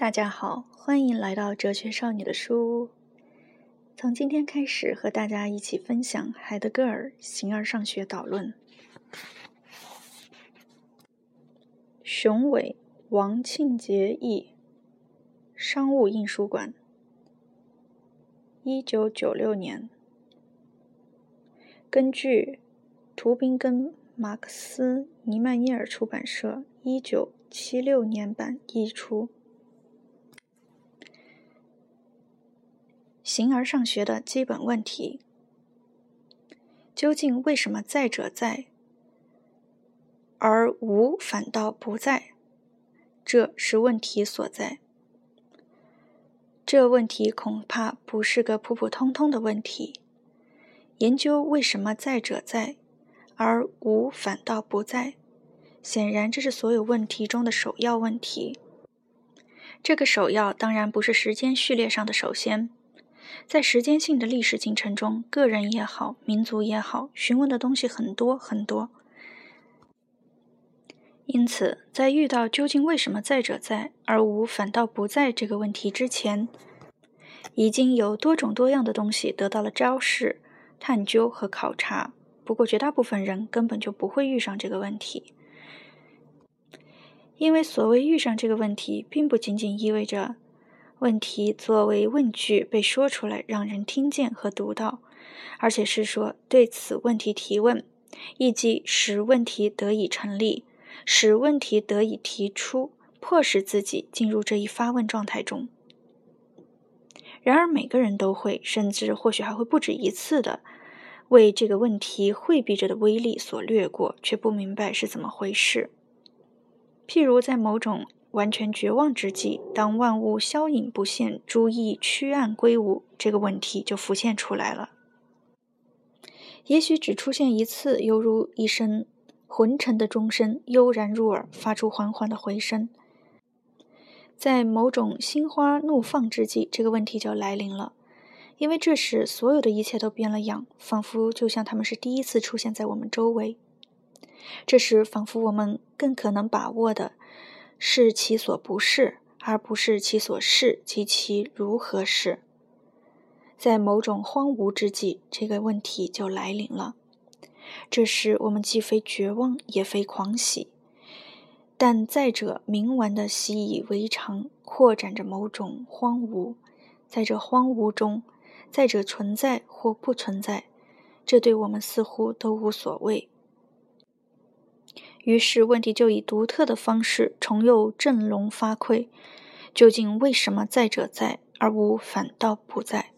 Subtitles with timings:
[0.00, 2.88] 大家好，欢迎来到哲学少女的书屋。
[3.98, 8.54] 从今天开始，和大家一起分享海德格尔《形而上学导论》。
[12.02, 12.76] 雄伟，
[13.10, 14.54] 王庆杰译，
[15.54, 16.72] 商务印书馆，
[18.62, 19.90] 一九九六年。
[21.90, 22.58] 根据
[23.14, 29.28] 图宾根马克思尼曼耶尔出版社一九七六年版译出。
[33.32, 35.20] 形而上学的基本问题：
[36.96, 38.64] 究竟为什么在者在，
[40.38, 42.32] 而无反倒不在？
[43.24, 44.80] 这是问题所在。
[46.66, 50.00] 这问题恐怕不是个普普通通的问题。
[50.98, 52.74] 研究为什么在者在，
[53.36, 55.14] 而无反倒不在，
[55.84, 58.58] 显然这是所有问题中的首要问题。
[59.84, 62.70] 这个首要当然不是时间序列上的首先。
[63.46, 68.90] 在时间性的历史进程中，个人也好，民族也好，询问的东西很多很多。
[71.26, 76.48] 因此，在遇到究竟为什么在者在而无反倒不在这个问题之前，
[77.54, 80.40] 已经有多种多样的东西得到了昭示、
[80.80, 82.12] 探究和考察。
[82.44, 85.32] 不过，绝大部分人根本就不会遇上这个问题，
[87.36, 90.34] 因为所谓遇上这个问题，并不仅仅意味着。
[91.00, 95.00] 问题作为问句被说出来，让人听见和读到，
[95.58, 97.82] 而且是说对此问题提问，
[98.36, 100.64] 意即使问题得以成立，
[101.06, 105.68] 使问题得以提出，迫使自己进入这一发问状态中。
[107.42, 110.60] 然而，每个人都会，甚至或许还会不止一次的
[111.30, 115.88] 为这个问题回避着的威力所掠过，却不明白是怎么回事。
[117.08, 118.06] 譬如在某种。
[118.32, 124.90] 完全绝望之际，当万物消隐不现，诸意趋暗归无，这个问题就浮现出来了。
[126.66, 129.04] 也许只出现一次，犹如一声
[129.48, 132.88] 浑沉的钟声，悠然入耳，发出缓缓的回声。
[134.36, 137.92] 在某种心花怒放之际，这个问题就来临了，
[138.58, 143.56] 因为这时所有的一切都变了样，仿佛就像他们是第一次出现在我们周围。
[144.64, 147.12] 这时，仿佛我们更可能把握的。
[147.82, 152.40] 是其所不是，而不是其所是及其如何是。
[153.56, 156.94] 在某种荒芜之际，这个问题就来临了。
[157.90, 160.68] 这时，我们既非绝望，也非狂喜，
[161.78, 166.56] 但再者冥顽的习以为常，扩展着某种荒芜。
[167.08, 168.22] 在这荒芜中，
[168.70, 170.64] 再者存在或不存在，
[171.24, 173.30] 这对我们似乎都无所谓。
[175.24, 179.08] 于是，问题就以独特的方式重又振聋发聩：
[179.74, 183.12] 究竟为什么在者在，而无反倒不在？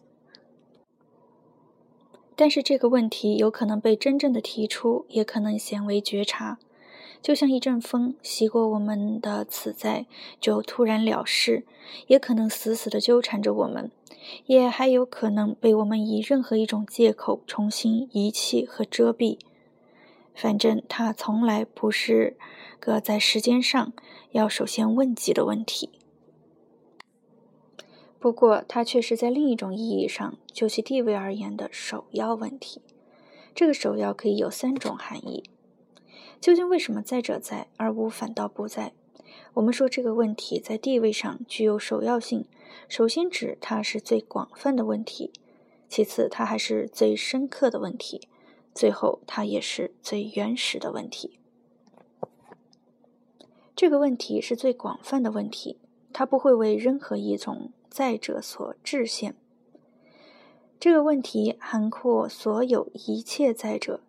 [2.35, 6.57] 但是这个问题有可能被真正的提出，也可能鲜为觉察，
[7.21, 10.05] 就像一阵风袭过我们的此在，
[10.41, 11.63] 就突然了事；
[12.07, 13.91] 也可能死死地纠缠着我们，
[14.47, 19.37] 也还有可能被我们以任何一种借口重新遗弃和遮蔽。
[20.35, 22.37] 反正它从来不是
[22.79, 23.93] 个在时间上
[24.31, 25.89] 要首先问及的问题。
[28.19, 32.81] 不过，它却是在另一种意义上，就其地位而言的首要问题。
[33.53, 35.43] 这个首要可以有三种含义：
[36.39, 38.93] 究竟为什么在者在，而无反倒不在？
[39.55, 42.45] 我们说这个问题在地位上具有首要性，
[42.87, 45.31] 首先指它是最广泛的问题，
[45.89, 48.27] 其次它还是最深刻的问题。
[48.73, 51.39] 最后，它也是最原始的问题。
[53.75, 55.77] 这个问题是最广泛的问题，
[56.11, 59.35] 它不会为任何一种在者所制限。
[60.79, 64.01] 这个问题涵括所有一切在者，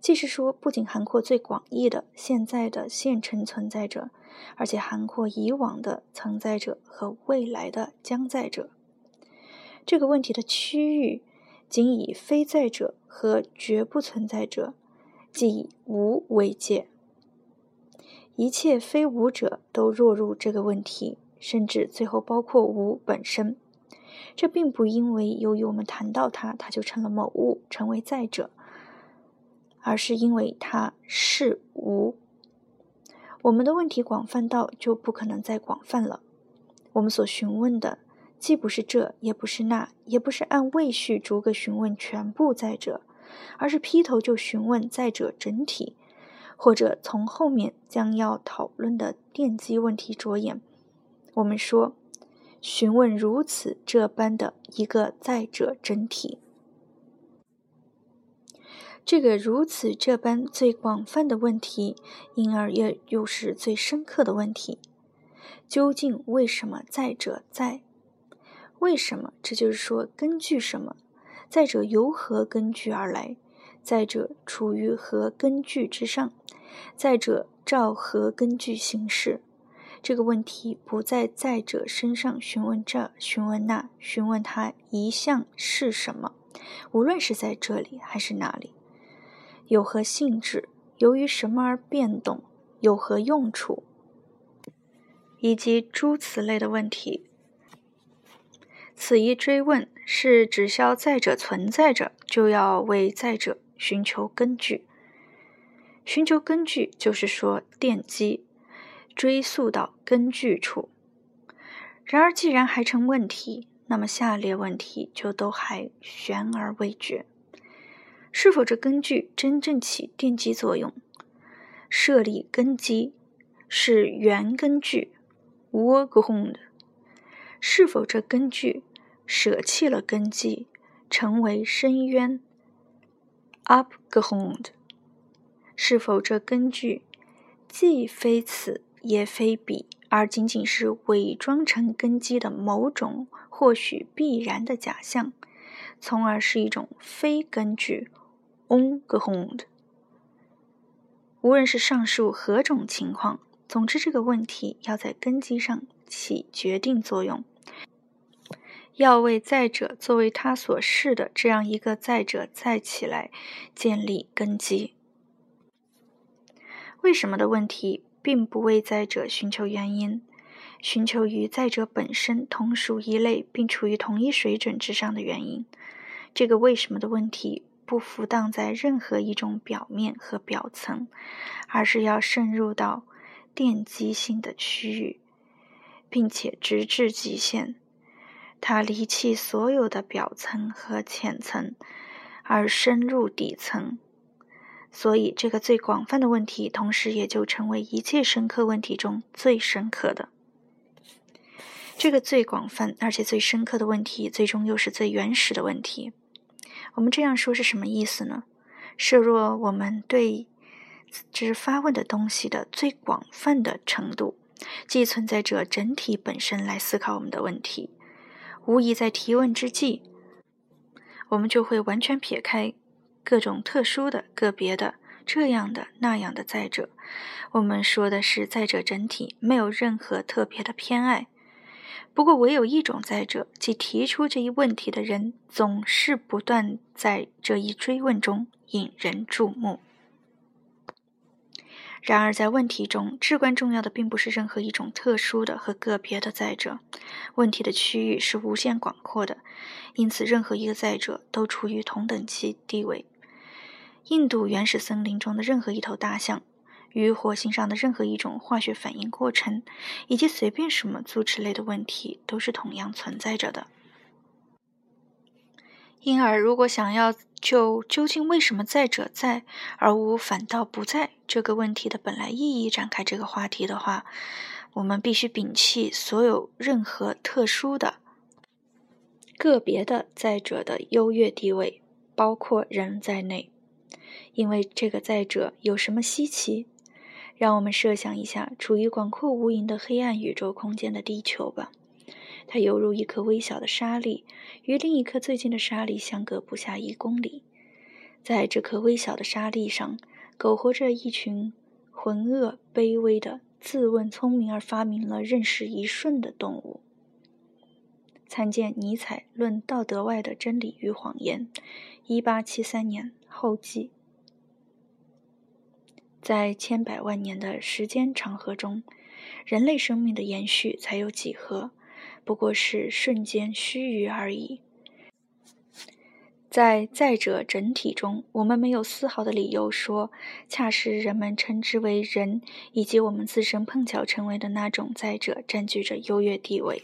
[0.00, 4.10] 即是说，不仅涵括最广义的现在的现成存在者，
[4.56, 8.70] 而且涵括以往的存在者和未来的将在者。
[9.84, 11.22] 这个问题的区域。
[11.68, 14.72] 仅以非在者和绝不存在者，
[15.30, 16.88] 即以无为界。
[18.36, 23.56] 一切非无者都落入这个问题，甚至最后包括无本身。
[24.34, 28.50] 这并不因为由于我们谈到它，它就成了某物，成为在者，
[29.80, 32.14] 而是因为它是无。
[33.42, 36.20] 我们的问题广泛到就不可能再广泛了。
[36.94, 37.98] 我们所询问的。
[38.38, 43.00] 既不是这，也不是那，也不是按位序逐个询问全部在者，
[43.58, 45.96] 而是劈头就询问在者整体，
[46.56, 50.60] 或者从后面将要讨论的奠基问题着眼。
[51.34, 51.94] 我们说，
[52.60, 56.38] 询问如此这般的一个在者整体。
[59.04, 61.96] 这个如此这般最广泛的问题，
[62.34, 64.78] 因而也又是最深刻的问题：
[65.66, 67.80] 究竟为什么在者在？
[68.80, 69.32] 为什么？
[69.42, 70.96] 这就是说，根据什么？
[71.48, 73.36] 再者由何根据而来？
[73.82, 76.32] 再者处于何根据之上？
[76.94, 79.40] 再者照何根据行事？
[80.00, 86.34] 这个问题不在再者身上询问这，询问那，询问他一向是什么？
[86.92, 88.74] 无论是在这里还是哪里，
[89.66, 90.68] 有何性质？
[90.98, 92.42] 由于什么而变动？
[92.80, 93.82] 有何用处？
[95.40, 97.27] 以及诸此类的问题。
[98.98, 104.84] 此一追问是指消在者存在着，就要为在者寻求根据。
[106.04, 108.44] 寻求根据，就是说奠基，
[109.14, 110.88] 追溯到根据处。
[112.04, 117.24] 然而，既然还成问题，那么下列问题就都还悬而未决：
[118.32, 120.92] 是否这根据真正起奠基作用？
[121.88, 123.14] 设立根基
[123.68, 125.12] 是原根据
[125.70, 126.56] （Urgrund），
[127.60, 128.82] 是否这根据？
[129.28, 130.66] 舍弃了根基，
[131.10, 132.40] 成为深渊。
[133.66, 134.68] Upgrund，
[135.76, 137.02] 是否这根据
[137.68, 145.34] 既非此也非彼，而仅仅是伪装成根基的某种或许必然的假象，
[146.00, 148.10] 从而是一种非根据
[148.68, 149.64] Ungrund。
[151.42, 157.44] 无论是上述何种情况，总之这个问题要在根基上起决定作用。
[158.98, 163.30] 要为在者作为他所示的这样一个在者再起来
[163.72, 164.94] 建立根基。
[167.02, 170.20] 为什么的问题，并不为在者寻求原因，
[170.82, 175.64] 寻求与在者本身同属一类并处于同一水准之上的原因。
[176.34, 181.06] 这个为什么的问题，不浮荡在任何一种表面和表层，
[181.68, 183.04] 而是要渗入到
[183.54, 185.20] 奠基性的区域，
[186.10, 187.76] 并且直至极限。
[188.60, 191.74] 它离弃所有的表层和浅层，
[192.42, 193.98] 而深入底层，
[194.90, 200.28] 所以这个最广泛的问题，同时也就成为一切深刻问题中最深刻的。
[201.96, 206.12] 这个最广泛而且最深刻的问题，最终又是最原始的问题。
[206.94, 208.44] 我们这样说是什么意思呢？
[208.96, 210.46] 设若我们对
[211.32, 214.36] 之发问的东西的最广泛的程度，
[214.86, 217.90] 既存在着整体本身来思考我们的问题。
[218.68, 220.02] 无疑，在提问之际，
[221.30, 222.74] 我们就会完全撇开
[223.24, 226.90] 各种特殊的、个别的、这样的、那样的在者。
[227.52, 231.28] 我们说的是在者整体，没有任何特别的偏爱。
[232.12, 239.80] 不过，唯有一种在者，即提出这一问题的人，总是不断在这一追问中引人注目。
[242.00, 246.78] 然而，在问题中，至关重要的并不是任何一种特殊的和个别的在者。
[247.34, 249.38] 问题的区域是无限广阔的，
[249.94, 253.04] 因此任何一个在者都处于同等级地位。
[254.08, 256.40] 印度原始森林中的任何一头大象，
[256.92, 259.62] 与火星上的任何一种化学反应过程，
[260.06, 263.66] 以及随便什么组织类的问题，都是同样存在着的。
[266.00, 269.44] 因而，如果想要就究竟为什么在者在
[269.78, 274.06] 而无反倒不在这个问题的本来意义展开这个话题的话，
[274.74, 277.96] 我们必须摒弃所有任何特殊的、
[279.36, 281.80] 个别的在者的优越地位，
[282.14, 283.50] 包括人在内。
[284.34, 286.66] 因为这个在者有什么稀奇？
[287.36, 291.70] 让我们设想一下处于广阔无垠的黑暗宇宙空间的地球吧。
[292.50, 294.24] 它犹如一颗微小的沙粒，
[294.64, 297.42] 与另一颗最近的沙粒相隔不下一公里。
[298.24, 299.98] 在这颗微小的沙粒上，
[300.38, 301.52] 苟活着一群
[301.90, 306.80] 浑噩卑微的、自问聪明而发明了认识一瞬的动物。
[308.26, 311.48] 参见尼采《论道德外的真理与谎言》，
[312.06, 313.90] 一八七三年后记。
[316.20, 318.82] 在千百万年的时间长河中，
[319.46, 321.70] 人类生命的延续才有几何？
[322.28, 324.60] 不过是瞬间须臾而已。
[326.50, 330.12] 在在者整体中，我们没有丝毫的理由说，
[330.46, 332.42] 恰是人们称之为人，
[332.72, 336.82] 以及我们自身碰巧成为的那种在者，占据着优越地位。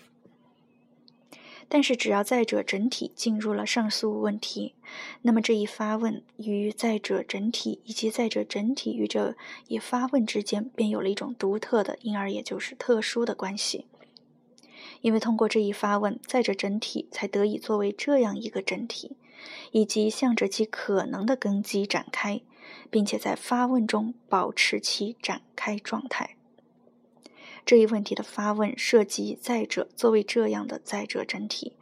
[1.68, 4.74] 但是，只要在者整体进入了上述问题，
[5.20, 9.36] 那么这一发问与在者整体以及在者整体与这
[9.68, 13.86] 一发问之间，便有了一种独特的，因而也就是特殊的关系。
[15.04, 19.18] 因为通过这一发问，在者整体才得以作为这样一个整体，
[19.70, 22.40] 以及向着其可能的根基展开，
[22.90, 26.36] 并且在发问中保持其展开状态。
[27.66, 31.76] 这一问题的发问涉及在者作为这样的在者整体，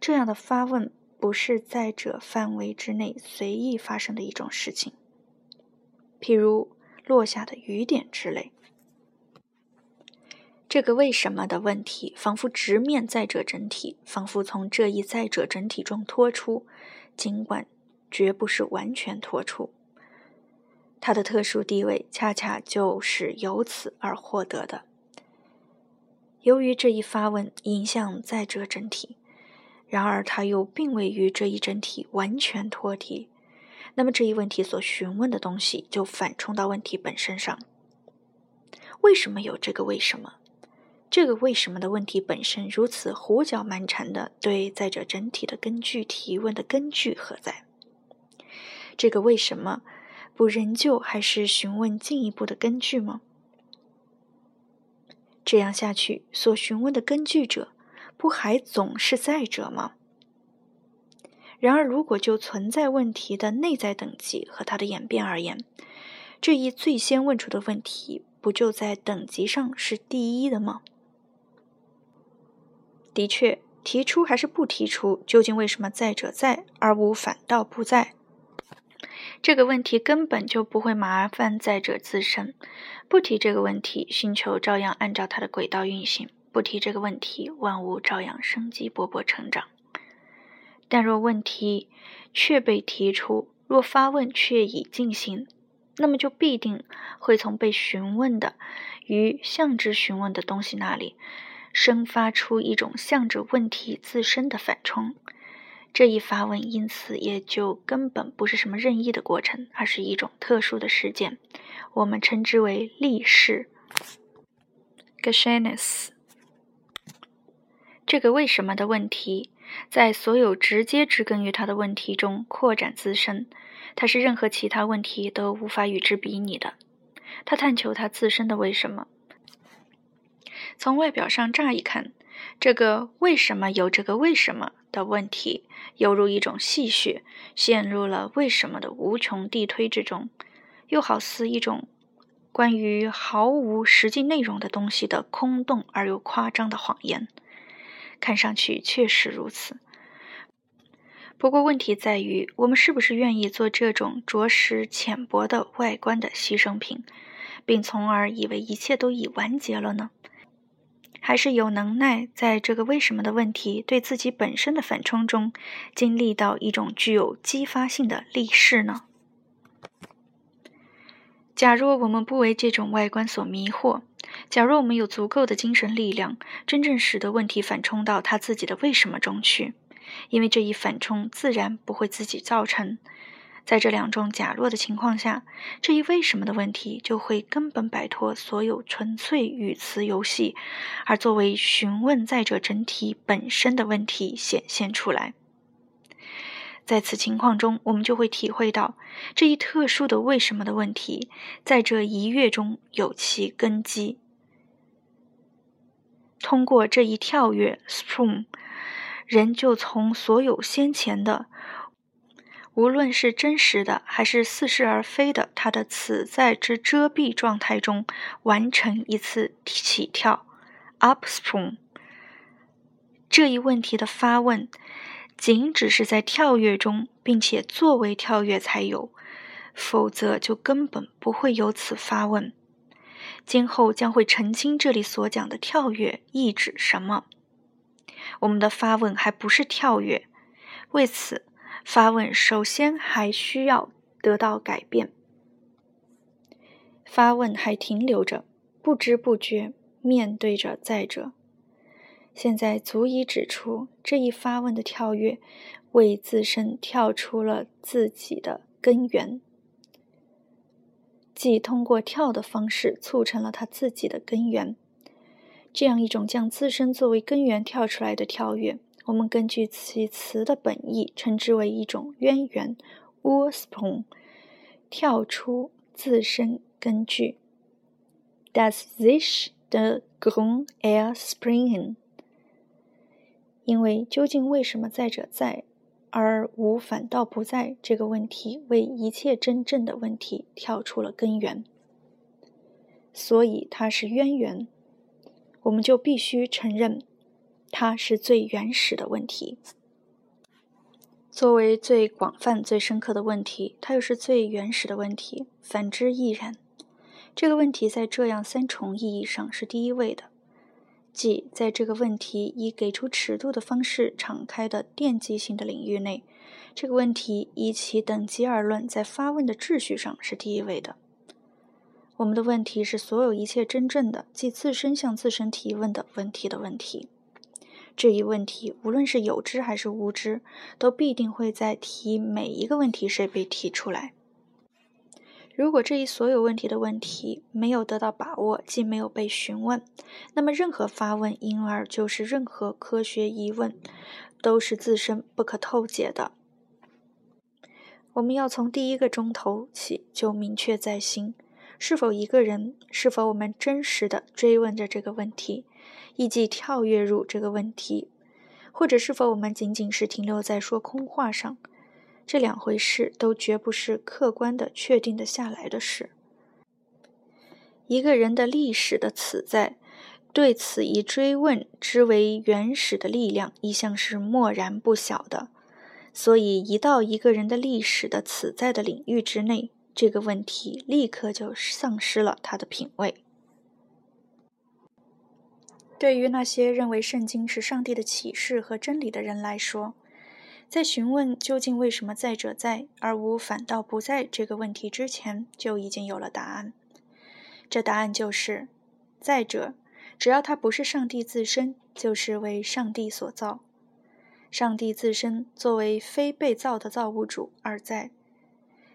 [0.00, 4.92] 这样的发问不是在者范围之内随意发生的一种事情，
[6.20, 6.70] 譬如
[7.04, 8.52] 落下的雨点之类。
[10.70, 16.64] 这个为什么的问题，仿佛直面在者整体，仿佛从这一在者整体中脱出，
[17.16, 17.66] 尽管
[18.08, 19.72] 绝不是完全脱出。
[21.00, 24.84] 它的特殊地位，恰恰就是由此而获得的。
[26.42, 29.16] 由于这一发问影响在者整体，
[29.88, 33.28] 然而它又并未与这一整体完全脱离，
[33.96, 37.58] 那么这一问题所询问的东西就反冲到问题本身上。
[39.00, 40.34] 为什么有这个为什么？
[41.10, 47.64] 这个为什么的问题本身如此胡搅蛮缠的对在这整体的根据提问的根据何在？
[48.96, 49.82] 这个为什么
[50.36, 53.20] 不仍旧还是询问进一步的根据吗？
[55.44, 57.72] 这样下去，所询问的根据者
[58.16, 59.94] 不还总是在者吗？
[61.58, 65.64] 然而，如果就存在问题的内在等级和它的演变而言，
[66.40, 70.82] 这一最先问出的问题不就在等级上是第一的吗？
[73.12, 78.14] 的确，提出还是不提出，究竟为什么在者在而无反倒不在？
[79.42, 82.54] 这个问题根本就不会麻烦在者自身。
[83.08, 89.64] 不提这个问题，星球照样按照它的轨道运行；不提这个问题，万物照样生机勃勃成长。
[90.88, 91.88] 但若问题
[92.34, 95.46] 却被提出，若发问却已进行，
[95.96, 96.84] 那么就必定
[97.18, 98.54] 会从被询问的
[99.06, 101.16] 与向之询问的东西那里。
[101.72, 105.14] 生发出一种向着问题自身的反冲，
[105.92, 111.38] 这一发问因此也就根本不是什么任意的过程，而是一种特殊的事件，
[111.94, 113.68] 我们称之为立事
[115.22, 116.12] g a s h e n e s
[118.06, 119.50] 这个为什么的问题，
[119.88, 123.46] 在所有直接植根于它的问题中扩展自身，
[123.94, 126.74] 它是任何其他问题都无法与之比拟的。
[127.44, 129.06] 它探求它自身的为什么。
[130.80, 132.10] 从外表上乍一看，
[132.58, 135.64] 这个为什么有这个为什么的问题，
[135.96, 137.20] 犹如一种戏谑，
[137.54, 140.30] 陷入了为什么的无穷递推之中，
[140.88, 141.86] 又好似一种
[142.50, 147.28] 关于毫无实际内容的东西的空洞而又夸张的谎言。
[148.18, 149.76] 看上去确实如此。
[151.36, 157.04] 不过问题在于，我们是不是愿意做这种着实浅薄的外观的牺牲品，
[157.66, 160.08] 并从而以为一切都已完结了呢？
[161.20, 165.52] 还是有能耐在这个为什么的问题对自己本身的反冲中，
[165.94, 169.02] 经历到一种具有激发性的力势呢？
[171.54, 174.00] 假若我们不为这种外观所迷惑，
[174.48, 179.74] 假若我们有足够的精神力量，真正使得问题反冲到他自己的为什么中去，
[180.30, 182.96] 因为这一反冲自然不会自己造成。
[183.64, 185.44] 在这两种假若的情况下，
[185.80, 190.56] 这一为什么的问题就会根本摆脱所有纯粹语词游戏，
[191.06, 195.34] 而作为询问在者整体本身的问题显现出来。
[196.84, 198.96] 在此情况中，我们就会体会到
[199.36, 201.30] 这一特殊的为什么的问题，
[201.64, 204.18] 在这一跃中有其根基。
[206.40, 208.46] 通过这一跳跃 （spring），
[209.26, 211.46] 人就从所有先前的。
[212.80, 218.06] 无论是真实的还是似是而非的，它的此在之遮蔽状态中
[218.44, 220.46] 完成一次起跳
[220.98, 221.76] ，upsprung。
[223.28, 224.66] 这一问题的发问，
[225.36, 229.12] 仅只是在跳跃中，并且作为跳跃才有，
[229.74, 232.54] 否则就根本不会有此发问。
[233.44, 237.26] 今后将会澄清这里所讲的跳跃意指什么。
[238.40, 240.26] 我们的发问还不是跳跃，
[240.92, 241.44] 为此。
[241.84, 243.90] 发问首先还需要
[244.22, 245.10] 得到改变，
[247.04, 248.44] 发问还停留着，
[248.82, 251.32] 不知不觉面对着在者。
[252.32, 255.38] 现在足以指出这一发问的跳跃，
[255.92, 259.40] 为自身跳出了自己的根源，
[261.34, 264.76] 即通过跳的方式促成了他自己的根源。
[265.72, 268.78] 这样一种将自身作为根源跳出来的跳跃。
[269.10, 272.76] 我们根据其词的本意，称之为一种渊源
[273.22, 274.04] （Ursprung），
[274.88, 277.36] 跳出自身根据
[278.52, 281.96] （Das sich der Grund erspringen）。
[283.64, 285.64] 因为究竟为什么在者在，
[286.10, 291.64] 而无反倒不在这个问题，为一切真正的问题跳出了根源，
[293.12, 294.68] 所以它是渊源，
[295.62, 297.02] 我们就必须承认，
[297.70, 299.58] 它是最原始的问题。
[301.30, 306.56] 作为最广泛、最深刻的问题，它又是最原始的问题，反之亦然。
[307.34, 310.24] 这个问题在这样三重意义上是第一位的，
[311.12, 316.24] 即在这个问题以给出尺度的方式敞开的奠基性的领域内，
[316.74, 320.96] 这个问题以其等级而论，在发问的秩序上是第一位的。
[322.16, 327.08] 我们的问题是所有一切真正的，即自身向自身提问的问题的问题。
[328.00, 330.40] 这一问题，无论是有知还是无知，
[330.78, 334.14] 都必定会在提每一个问题时被提出来。
[335.54, 339.82] 如果这一所有问题的问题没有得到把握，既没有被询问，
[340.32, 343.76] 那么任何发问，因而就是任何科学疑问，
[344.40, 346.32] 都是自身不可透解的。
[348.14, 351.34] 我们要从第一个钟头起就明确在心：
[351.78, 355.66] 是否一个人，是否我们真实的追问着这个问题？
[356.20, 358.08] 以及跳跃入这个问题，
[358.72, 361.56] 或者是否我们仅仅是停留在说空话上，
[362.26, 366.10] 这两回事都绝不是客观的、确定的下来的事。
[367.86, 369.78] 一个人的历史的此在，
[370.34, 375.48] 对此一追问之为原始的力量，一向是漠然不晓的。
[376.12, 383.14] 所以，一到一个人的历史的此在的领域之内，这个问题立刻就丧失了他的品位。
[386.00, 389.92] 对于那些认为圣经是上帝的启示和真理的人来说，
[390.66, 396.72] 在询问究竟为什么在者在而无反倒不在这个问题之前，就已经有了答案。
[397.68, 398.68] 这答案就是：
[399.20, 399.74] 再者，
[400.18, 403.60] 只要他不是上帝自身，就是为上帝所造。
[404.50, 408.08] 上帝自身作为非被造的造物主而在。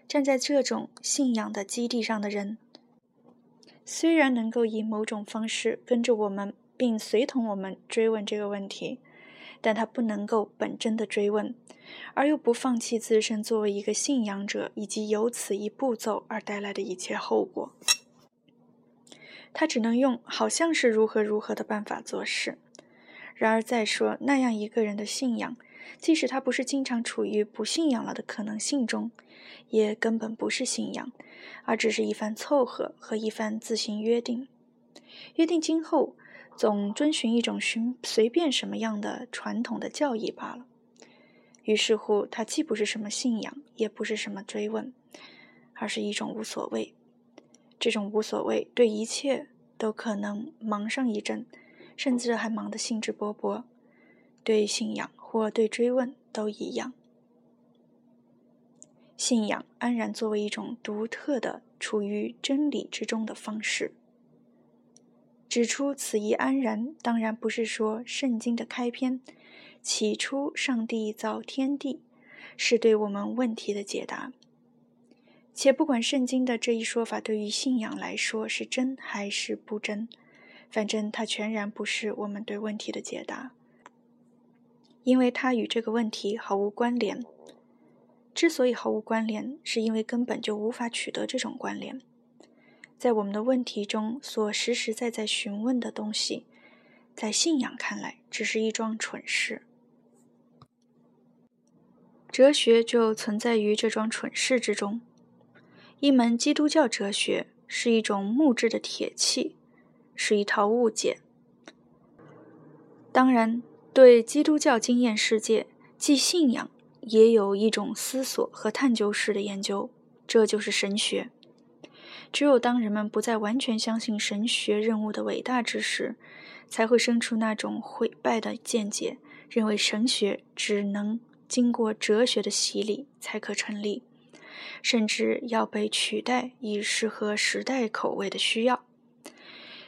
[0.08, 2.58] 站在这种信仰的基地上的人，
[3.84, 6.52] 虽然能够以某种方式跟着我们。
[6.76, 8.98] 并随同我们追问这个问题，
[9.60, 11.54] 但他不能够本真的追问，
[12.14, 17.72] 而又不放弃自身作为一个信仰者以及由此一步骤而带来的一切后果。
[19.52, 22.58] 他只能用好像是如何如何的办法做事。
[23.34, 25.56] 然而再说，那样一个人的信仰，
[25.98, 29.10] 即使他不是经常处于不信仰了的可能性中，
[29.70, 31.10] 也根本不是信仰，
[31.64, 34.46] 而只是一番凑合和一番自行约定，
[35.36, 36.14] 约定今后。
[36.56, 40.66] 总遵循一种寻随便什么样的传统的教义罢了。
[41.64, 44.92] 于是乎，它既不是什么信仰，也不是什么追问，
[45.74, 46.94] 而是一种无所谓。
[47.78, 51.44] 这种无所谓，对一切都可能忙上一阵，
[51.96, 53.64] 甚至还忙得兴致勃勃。
[54.42, 56.94] 对信仰或对追问都一样。
[59.16, 63.92] 信仰安然作为一种独特的处于真理之中的方式。
[65.48, 69.20] 指出此一安然，当然不是说圣经的开篇
[69.80, 72.00] “起初上帝造天地”
[72.56, 74.32] 是对我们问题的解答。
[75.54, 80.06] 且不管圣经的这一说法对于信仰来说是真还是不真，
[80.68, 83.52] 反正它全然不是我们对问题的解答，
[85.04, 87.24] 因为它与这个问题毫无关联。
[88.34, 92.02] 之所以毫无关联，是因为根本就无法取得这种关联。
[92.98, 96.44] 在我们的问题中所实实在在询问的东西，
[97.14, 99.62] 在信仰看来只是一桩蠢事。
[102.30, 105.00] 哲学就存在于这桩蠢事之中。
[106.00, 109.56] 一门基督教哲学是一种木质的铁器，
[110.14, 111.18] 是一套误解。
[113.12, 113.62] 当然，
[113.94, 119.88] 对基督教经验世界即信仰，也有一种思索和探究式的研究，
[120.26, 121.30] 这就是神学。
[122.36, 126.16] 只有当人们不再完全相信神学任务的伟大之时，
[126.68, 129.16] 才会生出那种毁败的见解，
[129.48, 131.18] 认为神学只能
[131.48, 134.02] 经过哲学的洗礼才可成立，
[134.82, 138.84] 甚至要被取代以适合时代口味的需要。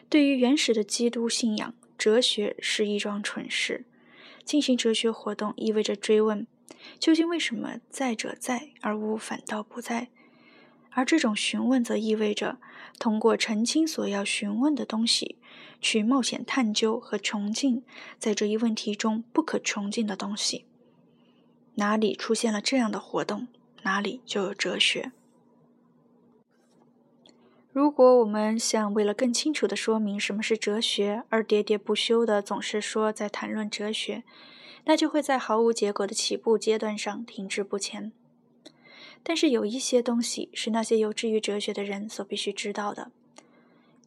[0.09, 3.85] 对于原始的基督信仰，哲学是一桩蠢事。
[4.43, 6.47] 进行哲学活动意味着追问：
[6.99, 10.09] 究竟为什么在者在而无反倒不在？
[10.91, 12.59] 而这种询问则意味着
[12.99, 15.37] 通过澄清所要询问的东西，
[15.81, 17.85] 去冒险探究和穷尽
[18.19, 20.65] 在这一问题中不可穷尽的东西。
[21.77, 23.47] 哪里出现了这样的活动，
[23.83, 25.13] 哪里就有哲学。
[27.71, 34.25] 如果我们想为了更清楚地说明什么是哲学而喋喋不休地总是说在谈论哲学，
[34.87, 38.11] 那就会在毫无结果的起步阶段上停滞不前。
[39.29, 43.11] 但是有一些东西是那些有志于哲学的人所必须知道的，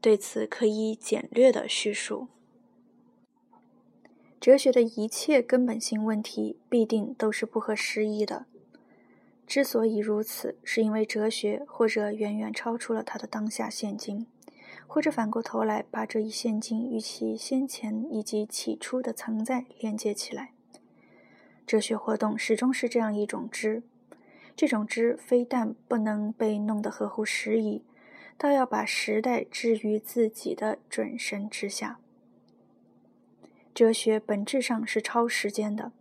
[0.01, 2.27] 对此可以简略的叙述。
[4.39, 8.47] 哲学的一切根本性问题必定都是不合时宜的。
[9.45, 14.25] 之所以如此，是因为哲学或者远远超出了它的当下现今，
[14.87, 20.53] 或者反过头来把这一现今与其先前以及起初的存在连接起来。
[21.67, 23.83] 哲学活动始终是这样一种知，
[24.55, 27.83] 这种知非但不能被弄得合乎时宜，
[28.37, 31.99] 倒要把时代置于自己的准绳之下。
[33.73, 35.91] 哲学本质上是超时间的，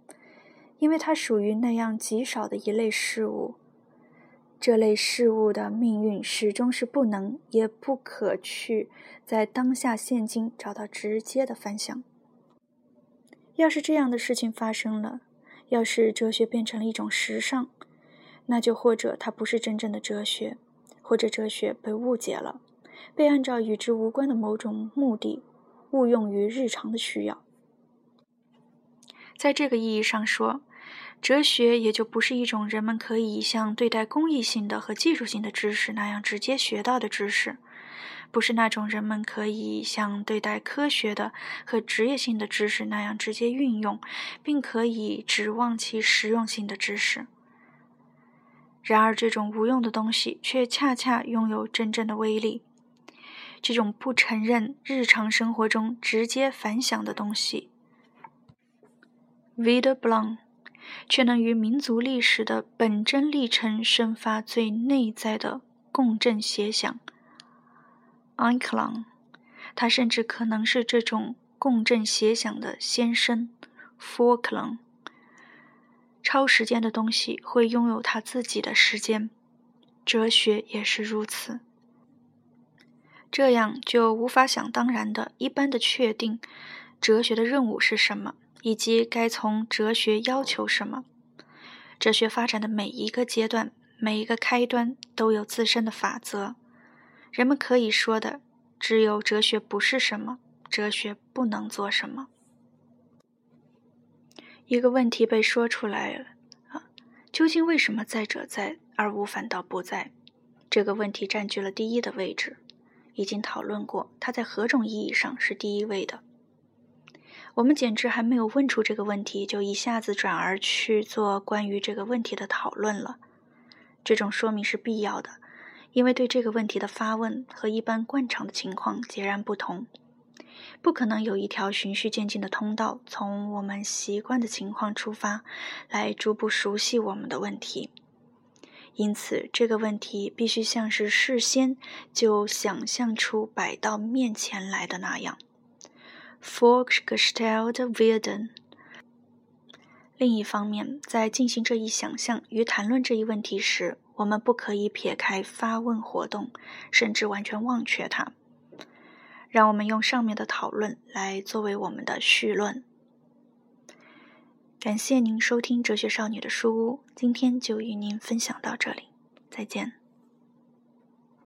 [0.79, 3.55] 因为它属于那样极少的一类事物。
[4.59, 8.91] 这类事物的命运始终是不能也不可去
[9.25, 12.03] 在当下现今找到直接的反响。
[13.57, 15.21] 要是这样的事情发生了，
[15.69, 17.71] 要是哲学变成了一种时尚，
[18.51, 20.57] 那就或者它不是真正的哲学，
[21.01, 22.61] 或者哲学被误解了，
[23.15, 25.41] 被按照与之无关的某种目的
[25.93, 27.41] 误用于日常的需要。
[29.39, 30.63] 在这个意义上说，
[31.23, 37.57] 哲学也就不是一种人们可以像对待公益性的和技术性的知识那样直接学到的知识，
[38.33, 41.33] 不是那种人们可以像对待科学的
[41.65, 44.01] 和职业性的知识那样直接运用，
[44.43, 47.29] 并可以指望其实用性的知识。
[48.91, 52.61] 然而，这种无用的东西却恰恰拥有真正的威力。
[53.63, 57.71] 这种不承认日常生活中直接反响的东西。
[59.57, 60.39] Vida Blanc，
[61.09, 65.61] 却能与民族历史的本真历程生发最内在的
[65.93, 66.99] 共振谐响。
[68.35, 69.05] 埃克朗，
[69.77, 73.51] 他甚至可能是这种共振谐响的先声。
[73.97, 74.79] 福克朗，
[76.23, 79.31] 超时间的东西会拥有它自己的时间，
[80.05, 81.61] 哲学也是如此。
[83.31, 86.41] 这样就无法想当然的一般的确定，
[87.01, 88.35] 哲学的任务是什么。
[88.63, 91.03] 以及该从哲学要求什么？
[91.99, 96.57] 哲学发展的每一个阶段、每一个开端都有自身的法则。
[97.33, 98.43] 人们可以说的
[98.79, 102.29] 只有哲学不是什么，哲学不能做什么。
[104.71, 106.27] 一个问题被说出来了
[106.69, 106.85] 啊，
[107.33, 110.13] 究竟为什么在者在而无反倒不在？
[110.71, 112.57] 这个问题占据了第一的位置。
[113.17, 116.21] 已经讨论过，它在何种意义上是第一位的？
[117.55, 123.19] 我们简直还没有问出这个问题，就一下子转而去做关于这个问题的讨论了。
[124.05, 125.31] 这种说明是必要的，
[125.95, 129.89] 因为对这个问题的发问和一般惯常的情况截然不同，
[130.83, 135.43] 不可能有一条循序渐进的通道，从我们习惯的情况出发，
[135.89, 137.91] 来逐步熟悉我们的问题。
[138.97, 141.77] 因此，这个问题必须像是事先
[142.13, 145.39] 就想象出摆到面前来的那样。
[146.43, 148.51] Forgestellt werden。
[150.19, 156.51] 另一方面，在进行这一想象与谈论这一问题时，我们不可以撇开发问活动，
[156.91, 158.33] 甚至完全忘却它。
[159.51, 162.83] 让我们用上面的讨论来作为我们的序论。
[164.79, 169.09] 感谢您收听哲学少女的书屋，今天就与您分享到这里，
[169.51, 170.00] 再见。